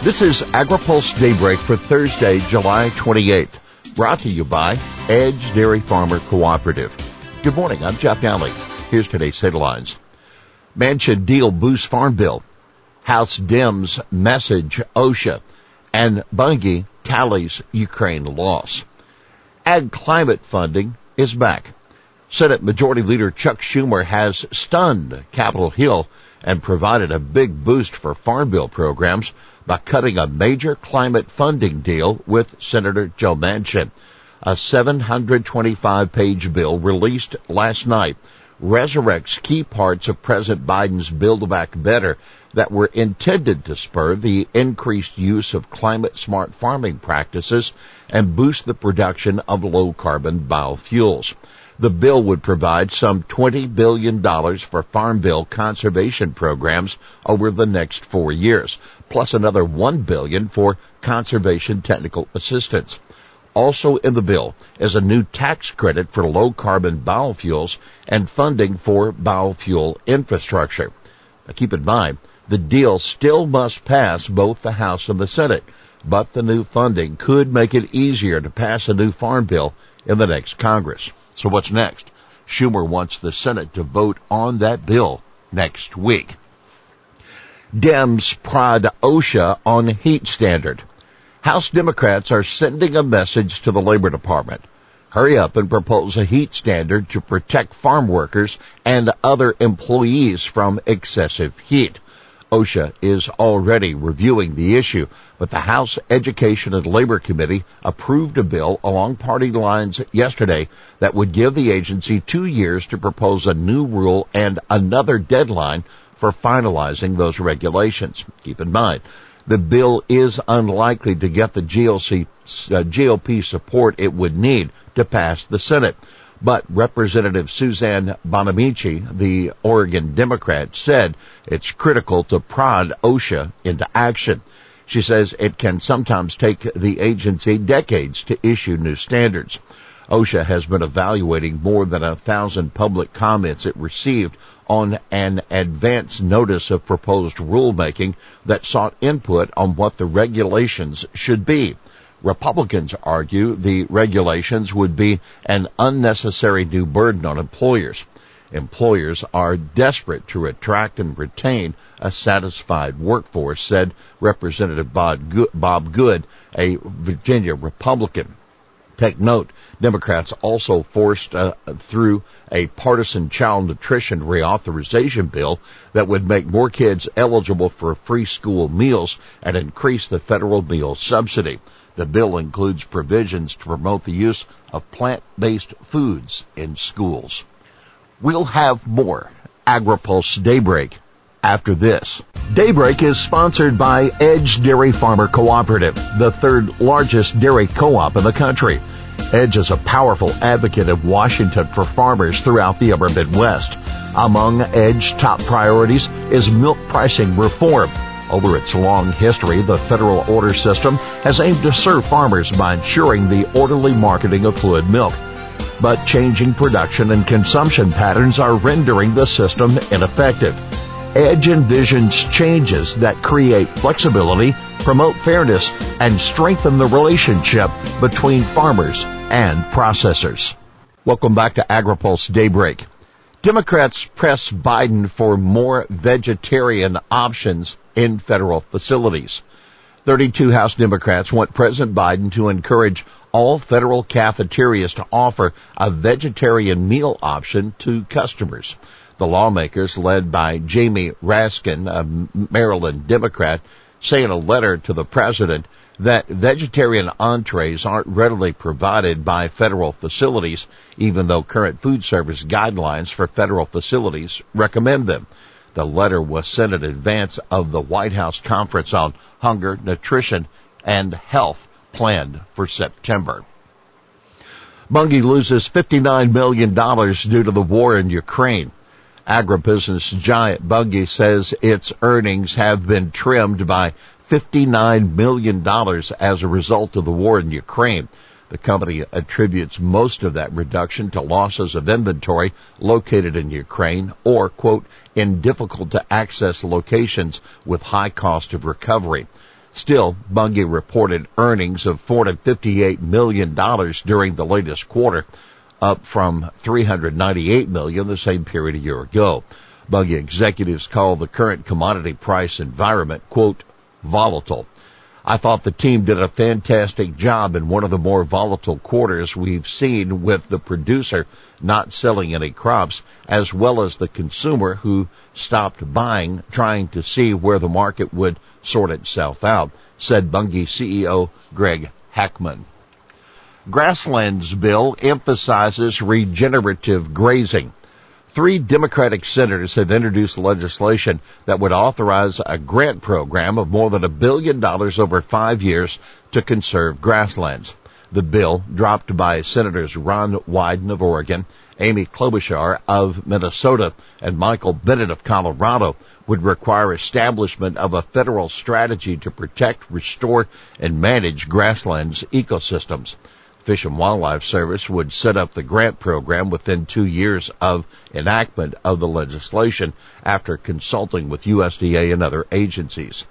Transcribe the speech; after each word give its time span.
This 0.00 0.22
is 0.22 0.42
AgriPulse 0.42 1.18
Daybreak 1.18 1.58
for 1.58 1.76
Thursday, 1.76 2.38
July 2.48 2.88
28th, 2.90 3.96
brought 3.96 4.20
to 4.20 4.28
you 4.28 4.44
by 4.44 4.76
Edge 5.08 5.54
Dairy 5.54 5.80
Farmer 5.80 6.20
Cooperative. 6.20 6.94
Good 7.42 7.56
morning, 7.56 7.82
I'm 7.82 7.96
Jeff 7.96 8.20
Nalley. 8.20 8.52
Here's 8.90 9.08
today's 9.08 9.40
headlines. 9.40 9.98
Manchin 10.78 11.26
deal 11.26 11.50
boosts 11.50 11.84
farm 11.84 12.14
bill. 12.14 12.44
House 13.02 13.38
Dems 13.38 14.00
message 14.12 14.80
OSHA 14.94 15.40
and 15.92 16.22
Bunge 16.32 16.86
tallies 17.02 17.60
Ukraine 17.72 18.24
loss. 18.24 18.84
Ag 19.66 19.90
climate 19.90 20.44
funding 20.44 20.96
is 21.16 21.34
back. 21.34 21.74
Senate 22.30 22.62
Majority 22.62 23.02
Leader 23.02 23.32
Chuck 23.32 23.60
Schumer 23.60 24.04
has 24.04 24.46
stunned 24.52 25.24
Capitol 25.32 25.70
Hill 25.70 26.06
and 26.42 26.62
provided 26.62 27.10
a 27.10 27.18
big 27.18 27.64
boost 27.64 27.96
for 27.96 28.14
farm 28.14 28.50
bill 28.50 28.68
programs 28.68 29.32
by 29.68 29.76
cutting 29.76 30.16
a 30.16 30.26
major 30.26 30.74
climate 30.74 31.30
funding 31.30 31.80
deal 31.80 32.18
with 32.26 32.56
Senator 32.58 33.12
Joe 33.18 33.36
Manchin. 33.36 33.90
A 34.42 34.56
725 34.56 36.10
page 36.10 36.50
bill 36.50 36.78
released 36.78 37.36
last 37.48 37.86
night 37.86 38.16
resurrects 38.64 39.42
key 39.42 39.62
parts 39.62 40.08
of 40.08 40.22
President 40.22 40.66
Biden's 40.66 41.10
Build 41.10 41.46
Back 41.50 41.74
Better 41.76 42.16
that 42.54 42.72
were 42.72 42.86
intended 42.86 43.66
to 43.66 43.76
spur 43.76 44.14
the 44.14 44.48
increased 44.54 45.18
use 45.18 45.52
of 45.52 45.68
climate 45.68 46.18
smart 46.18 46.54
farming 46.54 46.98
practices 46.98 47.74
and 48.08 48.34
boost 48.34 48.64
the 48.64 48.72
production 48.72 49.38
of 49.40 49.64
low 49.64 49.92
carbon 49.92 50.40
biofuels. 50.48 51.34
The 51.80 51.90
bill 51.90 52.24
would 52.24 52.42
provide 52.42 52.90
some 52.90 53.22
$20 53.22 53.72
billion 53.72 54.20
for 54.58 54.82
Farm 54.82 55.20
Bill 55.20 55.44
conservation 55.44 56.32
programs 56.32 56.98
over 57.24 57.52
the 57.52 57.66
next 57.66 58.04
four 58.04 58.32
years, 58.32 58.78
plus 59.08 59.32
another 59.32 59.64
1 59.64 60.02
billion 60.02 60.48
for 60.48 60.76
conservation 61.00 61.82
technical 61.82 62.26
assistance. 62.34 62.98
Also 63.54 63.94
in 63.94 64.14
the 64.14 64.22
bill 64.22 64.56
is 64.80 64.96
a 64.96 65.00
new 65.00 65.22
tax 65.22 65.70
credit 65.70 66.10
for 66.10 66.26
low 66.26 66.50
carbon 66.50 66.98
biofuels 66.98 67.78
and 68.08 68.28
funding 68.28 68.76
for 68.76 69.12
biofuel 69.12 69.98
infrastructure. 70.04 70.90
Now 71.46 71.54
keep 71.54 71.72
in 71.72 71.84
mind, 71.84 72.18
the 72.48 72.58
deal 72.58 72.98
still 72.98 73.46
must 73.46 73.84
pass 73.84 74.26
both 74.26 74.62
the 74.62 74.72
House 74.72 75.08
and 75.08 75.20
the 75.20 75.28
Senate, 75.28 75.62
but 76.04 76.32
the 76.32 76.42
new 76.42 76.64
funding 76.64 77.16
could 77.16 77.54
make 77.54 77.72
it 77.72 77.94
easier 77.94 78.40
to 78.40 78.50
pass 78.50 78.88
a 78.88 78.94
new 78.94 79.12
farm 79.12 79.44
bill 79.44 79.74
in 80.06 80.18
the 80.18 80.26
next 80.26 80.58
Congress. 80.58 81.12
So 81.38 81.48
what's 81.48 81.70
next? 81.70 82.10
Schumer 82.48 82.84
wants 82.84 83.20
the 83.20 83.30
Senate 83.30 83.72
to 83.74 83.84
vote 83.84 84.18
on 84.28 84.58
that 84.58 84.84
bill 84.84 85.22
next 85.52 85.96
week. 85.96 86.34
Dems 87.72 88.36
prod 88.42 88.88
OSHA 89.04 89.60
on 89.64 89.86
heat 89.86 90.26
standard. 90.26 90.82
House 91.42 91.70
Democrats 91.70 92.32
are 92.32 92.42
sending 92.42 92.96
a 92.96 93.04
message 93.04 93.62
to 93.62 93.70
the 93.70 93.80
Labor 93.80 94.10
Department. 94.10 94.64
Hurry 95.10 95.38
up 95.38 95.56
and 95.56 95.70
propose 95.70 96.16
a 96.16 96.24
heat 96.24 96.56
standard 96.56 97.08
to 97.10 97.20
protect 97.20 97.72
farm 97.72 98.08
workers 98.08 98.58
and 98.84 99.12
other 99.22 99.54
employees 99.60 100.42
from 100.42 100.80
excessive 100.86 101.56
heat. 101.60 102.00
OSHA 102.50 102.94
is 103.00 103.28
already 103.28 103.94
reviewing 103.94 104.56
the 104.56 104.74
issue, 104.76 105.06
but 105.38 105.50
the 105.50 105.60
House 105.60 105.98
Education 106.10 106.74
and 106.74 106.86
Labor 106.86 107.20
Committee 107.20 107.64
approved 107.82 108.38
a 108.38 108.42
bill 108.42 108.80
along 108.82 109.16
party 109.16 109.50
lines 109.50 110.00
yesterday 110.12 110.68
that 110.98 111.14
would 111.14 111.32
give 111.32 111.54
the 111.54 111.70
agency 111.70 112.20
two 112.20 112.44
years 112.44 112.86
to 112.88 112.98
propose 112.98 113.46
a 113.46 113.54
new 113.54 113.86
rule 113.86 114.28
and 114.34 114.58
another 114.68 115.18
deadline 115.18 115.84
for 116.16 116.32
finalizing 116.32 117.16
those 117.16 117.38
regulations. 117.38 118.24
Keep 118.42 118.60
in 118.60 118.72
mind, 118.72 119.00
the 119.46 119.58
bill 119.58 120.04
is 120.08 120.40
unlikely 120.46 121.14
to 121.16 121.28
get 121.28 121.54
the 121.54 121.62
GLC, 121.62 122.26
uh, 122.26 122.82
GOP 122.82 123.44
support 123.44 123.94
it 123.98 124.12
would 124.12 124.36
need 124.36 124.70
to 124.96 125.04
pass 125.04 125.44
the 125.44 125.58
Senate. 125.58 125.96
But 126.40 126.64
Representative 126.68 127.50
Suzanne 127.50 128.16
Bonamici, 128.26 129.04
the 129.16 129.52
Oregon 129.62 130.14
Democrat, 130.14 130.76
said 130.76 131.16
it's 131.46 131.72
critical 131.72 132.24
to 132.24 132.40
prod 132.40 132.92
OSHA 133.02 133.52
into 133.64 133.88
action. 133.94 134.40
She 134.88 135.02
says 135.02 135.34
it 135.38 135.58
can 135.58 135.80
sometimes 135.80 136.34
take 136.34 136.60
the 136.72 137.00
agency 137.00 137.58
decades 137.58 138.22
to 138.22 138.38
issue 138.42 138.78
new 138.78 138.96
standards. 138.96 139.58
OSHA 140.10 140.46
has 140.46 140.64
been 140.64 140.80
evaluating 140.80 141.60
more 141.62 141.84
than 141.84 142.02
a 142.02 142.16
thousand 142.16 142.72
public 142.72 143.12
comments 143.12 143.66
it 143.66 143.76
received 143.76 144.38
on 144.66 144.98
an 145.10 145.42
advance 145.50 146.22
notice 146.22 146.70
of 146.70 146.86
proposed 146.86 147.36
rulemaking 147.36 148.14
that 148.46 148.64
sought 148.64 148.94
input 149.02 149.50
on 149.58 149.76
what 149.76 149.98
the 149.98 150.06
regulations 150.06 151.04
should 151.12 151.44
be. 151.44 151.76
Republicans 152.22 152.94
argue 153.02 153.56
the 153.56 153.84
regulations 153.90 154.72
would 154.72 154.96
be 154.96 155.20
an 155.44 155.68
unnecessary 155.78 156.64
new 156.64 156.86
burden 156.86 157.26
on 157.26 157.36
employers. 157.36 158.06
Employers 158.50 159.24
are 159.34 159.58
desperate 159.58 160.26
to 160.28 160.46
attract 160.46 160.98
and 160.98 161.18
retain 161.18 161.74
a 162.00 162.10
satisfied 162.10 162.98
workforce, 162.98 163.60
said 163.60 163.92
Representative 164.20 164.90
Bob 164.92 165.92
Good, 165.92 166.26
a 166.56 166.76
Virginia 166.76 167.54
Republican. 167.54 168.36
Take 168.96 169.20
note, 169.20 169.50
Democrats 169.80 170.32
also 170.40 170.82
forced 170.82 171.34
uh, 171.34 171.52
through 171.78 172.22
a 172.50 172.66
partisan 172.68 173.28
child 173.28 173.66
nutrition 173.66 174.22
reauthorization 174.22 175.30
bill 175.30 175.60
that 175.92 176.08
would 176.08 176.26
make 176.26 176.46
more 176.46 176.70
kids 176.70 177.06
eligible 177.16 177.68
for 177.68 177.94
free 177.94 178.24
school 178.24 178.68
meals 178.68 179.18
and 179.42 179.56
increase 179.56 180.08
the 180.08 180.18
federal 180.18 180.62
meal 180.62 180.94
subsidy. 180.94 181.60
The 181.96 182.06
bill 182.06 182.38
includes 182.38 182.82
provisions 182.82 183.54
to 183.56 183.66
promote 183.66 184.04
the 184.04 184.12
use 184.12 184.46
of 184.72 184.90
plant-based 184.90 185.74
foods 185.82 186.44
in 186.56 186.76
schools. 186.76 187.44
We'll 188.20 188.44
have 188.46 188.86
more 188.86 189.30
AgriPulse 189.66 190.42
Daybreak 190.42 190.98
after 191.42 191.74
this. 191.74 192.20
Daybreak 192.54 193.02
is 193.02 193.18
sponsored 193.18 193.78
by 193.78 194.10
Edge 194.20 194.62
Dairy 194.62 194.90
Farmer 194.90 195.28
Cooperative, 195.28 195.94
the 196.18 196.32
third 196.32 196.80
largest 196.80 197.38
dairy 197.38 197.68
co-op 197.68 198.16
in 198.16 198.24
the 198.24 198.32
country. 198.32 198.80
Edge 199.32 199.56
is 199.56 199.70
a 199.70 199.76
powerful 199.76 200.32
advocate 200.42 200.88
of 200.88 201.06
Washington 201.06 201.66
for 201.68 201.84
farmers 201.84 202.40
throughout 202.40 202.80
the 202.80 202.92
upper 202.92 203.08
Midwest. 203.08 203.78
Among 204.16 204.62
Edge's 204.62 205.12
top 205.12 205.40
priorities 205.40 206.08
is 206.30 206.50
milk 206.50 206.78
pricing 206.88 207.36
reform 207.36 207.90
over 208.30 208.56
its 208.56 208.74
long 208.74 209.12
history, 209.12 209.62
the 209.62 209.78
federal 209.78 210.18
order 210.30 210.52
system 210.52 210.96
has 211.22 211.40
aimed 211.40 211.62
to 211.62 211.72
serve 211.72 212.04
farmers 212.04 212.50
by 212.50 212.74
ensuring 212.74 213.28
the 213.28 213.48
orderly 213.58 213.94
marketing 213.94 214.44
of 214.44 214.58
fluid 214.58 214.88
milk. 214.90 215.14
But 215.80 216.04
changing 216.04 216.54
production 216.54 217.12
and 217.12 217.26
consumption 217.26 217.92
patterns 217.92 218.38
are 218.38 218.56
rendering 218.56 219.14
the 219.14 219.26
system 219.26 219.70
ineffective. 219.92 220.56
Edge 221.16 221.46
envisions 221.46 222.30
changes 222.32 222.96
that 222.96 223.16
create 223.16 223.68
flexibility, 223.68 224.54
promote 224.80 225.14
fairness, 225.16 225.70
and 226.00 226.14
strengthen 226.18 226.78
the 226.78 226.86
relationship 226.86 227.70
between 228.00 228.40
farmers 228.40 229.04
and 229.30 229.64
processors. 229.66 230.54
Welcome 231.04 231.34
back 231.34 231.54
to 231.54 231.66
AgriPulse 231.68 232.32
Daybreak. 232.32 232.84
Democrats 233.40 234.04
press 234.04 234.50
Biden 234.50 235.08
for 235.08 235.36
more 235.36 235.86
vegetarian 235.90 236.98
options 237.10 237.76
in 237.94 238.18
federal 238.18 238.60
facilities. 238.60 239.42
32 240.04 240.50
House 240.50 240.74
Democrats 240.74 241.32
want 241.32 241.54
President 241.54 241.94
Biden 241.94 242.32
to 242.32 242.48
encourage 242.48 243.04
all 243.32 243.58
federal 243.58 244.02
cafeterias 244.02 244.94
to 244.94 245.06
offer 245.12 245.52
a 245.76 245.90
vegetarian 245.90 246.88
meal 246.88 247.18
option 247.22 247.74
to 247.78 248.04
customers. 248.04 248.74
The 249.18 249.26
lawmakers, 249.26 249.98
led 249.98 250.30
by 250.30 250.58
Jamie 250.58 251.12
Raskin, 251.22 251.88
a 251.88 252.48
Maryland 252.52 253.06
Democrat, 253.06 253.60
say 254.00 254.22
in 254.22 254.30
a 254.30 254.36
letter 254.36 254.78
to 254.78 254.92
the 254.92 255.04
president 255.04 255.66
that 255.98 256.28
vegetarian 256.28 257.10
entrees 257.18 257.84
aren't 257.84 258.06
readily 258.06 258.52
provided 258.52 259.24
by 259.24 259.48
federal 259.48 259.92
facilities, 259.92 260.68
even 260.96 261.26
though 261.26 261.42
current 261.42 261.80
food 261.80 262.04
service 262.04 262.44
guidelines 262.44 263.12
for 263.12 263.26
federal 263.26 263.66
facilities 263.66 264.40
recommend 264.54 265.06
them. 265.06 265.26
The 265.74 265.84
letter 265.84 266.22
was 266.22 266.46
sent 266.46 266.72
in 266.72 266.84
advance 266.84 267.38
of 267.50 267.72
the 267.72 267.80
White 267.80 268.12
House 268.12 268.40
conference 268.40 268.94
on 268.94 269.14
hunger, 269.40 269.78
nutrition, 269.82 270.46
and 270.84 271.12
health 271.12 271.67
planned 271.92 272.40
for 272.54 272.66
September. 272.66 273.44
Bunge 274.90 275.22
loses 275.22 275.68
$59 275.68 276.32
million 276.32 276.72
due 276.72 277.42
to 277.42 277.50
the 277.50 277.60
war 277.60 277.98
in 277.98 278.08
Ukraine. 278.08 278.70
Agribusiness 279.26 280.18
giant 280.18 280.66
Bunge 280.66 281.06
says 281.06 281.54
its 281.60 281.92
earnings 282.00 282.54
have 282.54 282.86
been 282.86 283.10
trimmed 283.10 283.66
by 283.66 283.92
$59 284.30 285.14
million 285.14 285.66
as 286.18 286.42
a 286.42 286.48
result 286.48 286.96
of 286.96 287.04
the 287.04 287.10
war 287.10 287.38
in 287.38 287.50
Ukraine. 287.50 288.08
The 288.48 288.56
company 288.56 289.04
attributes 289.12 289.78
most 289.78 290.22
of 290.22 290.34
that 290.34 290.54
reduction 290.54 291.10
to 291.10 291.20
losses 291.20 291.74
of 291.74 291.90
inventory 291.90 292.54
located 292.78 293.36
in 293.36 293.50
Ukraine 293.50 294.14
or, 294.24 294.48
quote, 294.48 294.86
in 295.14 295.42
difficult 295.42 295.90
to 295.90 296.06
access 296.10 296.64
locations 296.64 297.40
with 297.66 297.82
high 297.82 298.08
cost 298.08 298.54
of 298.54 298.64
recovery. 298.64 299.26
Still, 299.72 300.16
Bunge 300.30 300.64
reported 300.64 301.28
earnings 301.36 301.86
of 301.86 302.04
$458 302.06 303.00
million 303.00 303.54
during 303.54 304.34
the 304.34 304.46
latest 304.46 304.88
quarter, 304.88 305.26
up 305.80 306.04
from 306.04 306.50
398 306.58 307.68
million 307.68 308.08
the 308.08 308.16
same 308.16 308.44
period 308.44 308.76
a 308.76 308.78
year 308.78 309.00
ago. 309.02 309.44
Bunge 309.88 310.12
executives 310.12 310.86
call 310.86 311.16
the 311.16 311.28
current 311.28 311.66
commodity 311.66 312.14
price 312.14 312.60
environment, 312.60 313.22
quote, 313.30 313.62
volatile. 314.02 314.66
I 315.30 315.36
thought 315.36 315.62
the 315.62 315.72
team 315.72 316.06
did 316.06 316.18
a 316.18 316.26
fantastic 316.26 317.14
job 317.14 317.54
in 317.54 317.68
one 317.68 317.84
of 317.84 317.90
the 317.90 317.98
more 317.98 318.24
volatile 318.24 318.78
quarters 318.78 319.36
we've 319.36 319.68
seen 319.68 320.22
with 320.22 320.48
the 320.48 320.58
producer 320.58 321.26
not 321.60 321.92
selling 321.92 322.34
any 322.34 322.50
crops 322.50 323.02
as 323.28 323.52
well 323.52 323.82
as 323.82 323.98
the 323.98 324.08
consumer 324.08 324.76
who 324.76 325.06
stopped 325.34 325.92
buying 325.92 326.44
trying 326.50 326.88
to 326.88 327.02
see 327.02 327.34
where 327.34 327.58
the 327.58 327.68
market 327.68 328.14
would 328.14 328.40
sort 328.62 328.90
itself 328.90 329.44
out, 329.44 329.70
said 329.98 330.32
Bunge 330.32 330.64
CEO 330.66 331.28
Greg 331.54 331.90
Heckman. 332.16 332.60
Grasslands 333.70 334.54
bill 334.54 334.96
emphasizes 335.02 336.00
regenerative 336.00 337.12
grazing. 337.12 337.74
Three 338.30 338.58
Democratic 338.58 339.24
senators 339.24 339.74
have 339.74 339.90
introduced 339.90 340.36
legislation 340.36 341.20
that 341.46 341.60
would 341.60 341.72
authorize 341.72 342.40
a 342.44 342.58
grant 342.58 343.00
program 343.00 343.56
of 343.56 343.70
more 343.70 343.88
than 343.88 344.04
a 344.04 344.08
billion 344.08 344.60
dollars 344.60 344.98
over 344.98 345.22
five 345.22 345.62
years 345.62 345.98
to 346.32 346.42
conserve 346.42 347.00
grasslands. 347.00 347.74
The 348.12 348.22
bill, 348.22 348.62
dropped 348.72 349.16
by 349.16 349.42
Senators 349.42 349.96
Ron 349.96 350.34
Wyden 350.48 350.90
of 350.90 351.00
Oregon, 351.02 351.46
Amy 351.80 352.04
Klobuchar 352.04 352.80
of 352.86 353.26
Minnesota, 353.26 353.94
and 354.20 354.36
Michael 354.36 354.74
Bennet 354.74 355.10
of 355.10 355.24
Colorado, 355.24 355.96
would 356.26 356.42
require 356.42 356.92
establishment 356.92 357.78
of 357.78 357.94
a 357.94 358.02
federal 358.02 358.50
strategy 358.50 359.16
to 359.16 359.30
protect, 359.30 359.90
restore, 359.90 360.48
and 360.78 361.00
manage 361.00 361.48
grasslands 361.48 362.24
ecosystems. 362.30 363.14
Fish 363.60 363.84
and 363.84 363.98
Wildlife 363.98 364.44
Service 364.44 364.88
would 364.88 365.12
set 365.12 365.36
up 365.36 365.54
the 365.54 365.62
grant 365.62 365.98
program 365.98 366.48
within 366.50 366.86
two 366.86 367.04
years 367.04 367.50
of 367.60 367.86
enactment 368.14 368.74
of 368.84 369.00
the 369.00 369.08
legislation 369.08 369.92
after 370.24 370.56
consulting 370.56 371.28
with 371.28 371.44
USDA 371.44 372.12
and 372.12 372.22
other 372.22 372.46
agencies. 372.50 373.24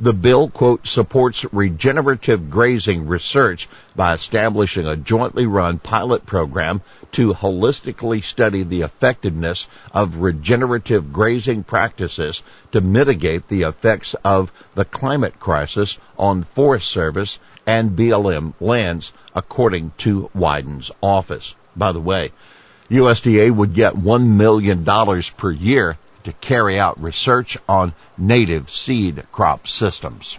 The 0.00 0.12
bill, 0.12 0.48
quote, 0.48 0.88
supports 0.88 1.44
regenerative 1.52 2.50
grazing 2.50 3.06
research 3.06 3.68
by 3.94 4.14
establishing 4.14 4.88
a 4.88 4.96
jointly 4.96 5.46
run 5.46 5.78
pilot 5.78 6.26
program 6.26 6.80
to 7.12 7.32
holistically 7.32 8.24
study 8.24 8.64
the 8.64 8.82
effectiveness 8.82 9.68
of 9.92 10.16
regenerative 10.16 11.12
grazing 11.12 11.62
practices 11.62 12.42
to 12.72 12.80
mitigate 12.80 13.46
the 13.46 13.62
effects 13.62 14.14
of 14.24 14.50
the 14.74 14.84
climate 14.84 15.38
crisis 15.38 15.96
on 16.18 16.42
Forest 16.42 16.90
Service 16.90 17.38
and 17.64 17.96
BLM 17.96 18.54
lands, 18.60 19.12
according 19.32 19.92
to 19.98 20.28
Wyden's 20.34 20.90
office. 21.02 21.54
By 21.76 21.92
the 21.92 22.00
way, 22.00 22.32
USDA 22.90 23.52
would 23.52 23.74
get 23.74 23.94
$1 23.94 24.26
million 24.26 24.84
per 25.36 25.50
year 25.52 25.98
to 26.24 26.32
carry 26.32 26.78
out 26.78 27.02
research 27.02 27.56
on 27.68 27.94
native 28.18 28.70
seed 28.70 29.24
crop 29.30 29.68
systems. 29.68 30.38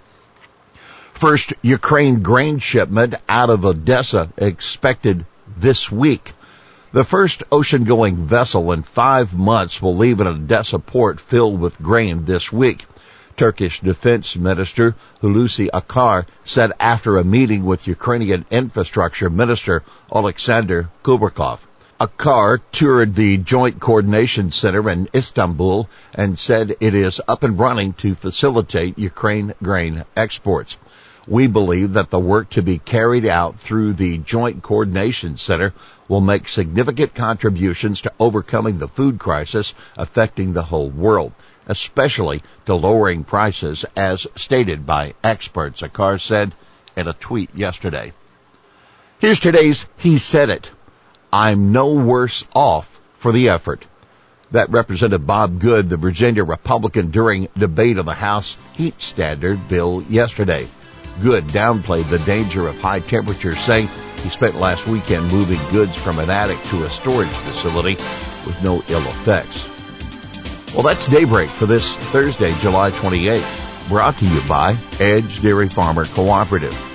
First 1.14 1.54
Ukraine 1.62 2.22
grain 2.22 2.60
shipment 2.60 3.16
out 3.30 3.50
of 3.50 3.66
Odessa 3.66 4.30
expected 4.38 5.26
this 5.58 5.92
week. 5.92 6.34
The 6.92 7.06
first 7.06 7.44
ocean-going 7.52 8.18
vessel 8.28 8.72
in 8.72 8.84
five 8.84 9.34
months 9.34 9.82
will 9.82 9.96
leave 9.96 10.20
an 10.20 10.28
Odessa 10.28 10.80
port 10.80 11.22
filled 11.22 11.60
with 11.60 11.82
grain 11.82 12.26
this 12.26 12.52
week. 12.52 12.86
Turkish 13.38 13.82
Defense 13.82 14.36
Minister 14.36 14.96
Hulusi 15.22 15.70
Akar 15.70 16.26
said 16.44 16.72
after 16.80 17.18
a 17.18 17.24
meeting 17.24 17.66
with 17.66 17.88
Ukrainian 17.88 18.46
Infrastructure 18.50 19.30
Minister 19.30 19.84
Oleksandr 20.12 20.88
Alexander 21.06 21.60
Kubrakov. 21.98 22.18
Akar 22.18 22.62
toured 22.72 23.16
the 23.16 23.38
Joint 23.38 23.80
Coordination 23.80 24.52
Center 24.52 24.90
in 24.90 25.08
Istanbul 25.16 25.90
and 26.14 26.38
said 26.38 26.76
it 26.80 26.94
is 26.94 27.22
up 27.28 27.44
and 27.44 27.58
running 27.58 27.94
to 27.94 28.16
facilitate 28.16 29.00
Ukraine 29.00 29.54
grain 29.64 30.04
exports. 30.16 30.78
We 31.28 31.48
believe 31.48 31.94
that 31.94 32.10
the 32.10 32.20
work 32.20 32.50
to 32.52 32.62
be 32.62 32.80
carried 32.80 33.26
out 33.26 33.60
through 33.60 33.94
the 33.94 34.18
Joint 34.18 34.62
Coordination 34.62 35.38
Center 35.38 35.74
will 36.08 36.22
make 36.22 36.48
significant 36.48 37.16
contributions 37.16 38.02
to 38.02 38.14
overcoming 38.20 38.80
the 38.80 38.90
food 38.90 39.18
crisis 39.18 39.74
affecting 39.98 40.54
the 40.54 40.64
whole 40.64 40.90
world 40.90 41.32
especially 41.68 42.44
to 42.66 42.76
lowering 42.76 43.24
prices 43.24 43.86
as 43.96 44.28
stated 44.36 44.86
by 44.86 45.14
experts, 45.24 45.82
Akar 45.82 46.22
said 46.22 46.54
in 46.96 47.08
a 47.08 47.14
tweet 47.14 47.50
yesterday. 47.56 48.14
Here's 49.20 49.40
today's 49.40 49.86
He 49.98 50.20
Said 50.20 50.50
It. 50.50 50.72
I'm 51.36 51.74
no 51.74 51.92
worse 51.92 52.46
off 52.56 52.88
for 53.18 53.34
the 53.34 53.50
effort. 53.50 53.86
That 54.52 54.70
Representative 54.70 55.28
Bob 55.28 55.60
Good, 55.60 55.90
the 55.90 55.98
Virginia 55.98 56.46
Republican, 56.46 57.12
during 57.12 57.50
debate 57.58 57.98
on 57.98 58.06
the 58.06 58.14
House 58.14 58.56
heat 58.76 59.02
standard 59.02 59.68
bill 59.68 60.02
yesterday. 60.04 60.66
Good 61.22 61.46
downplayed 61.48 62.10
the 62.10 62.20
danger 62.20 62.70
of 62.70 62.80
high 62.80 63.02
temperatures, 63.02 63.60
saying 63.60 63.90
he 64.24 64.30
spent 64.30 64.56
last 64.56 64.88
weekend 64.88 65.30
moving 65.30 65.60
goods 65.72 65.94
from 65.98 66.20
an 66.20 66.30
attic 66.30 66.62
to 66.70 66.86
a 66.86 66.90
storage 66.90 67.28
facility 67.28 67.96
with 68.48 68.58
no 68.64 68.76
ill 68.88 69.00
effects. 69.00 69.70
Well, 70.74 70.84
that's 70.84 71.06
Daybreak 71.06 71.50
for 71.50 71.66
this 71.66 71.94
Thursday, 72.14 72.54
July 72.62 72.92
28th. 72.92 73.90
Brought 73.90 74.18
to 74.20 74.26
you 74.26 74.40
by 74.48 74.78
Edge 75.02 75.42
Dairy 75.42 75.68
Farmer 75.68 76.06
Cooperative. 76.06 76.95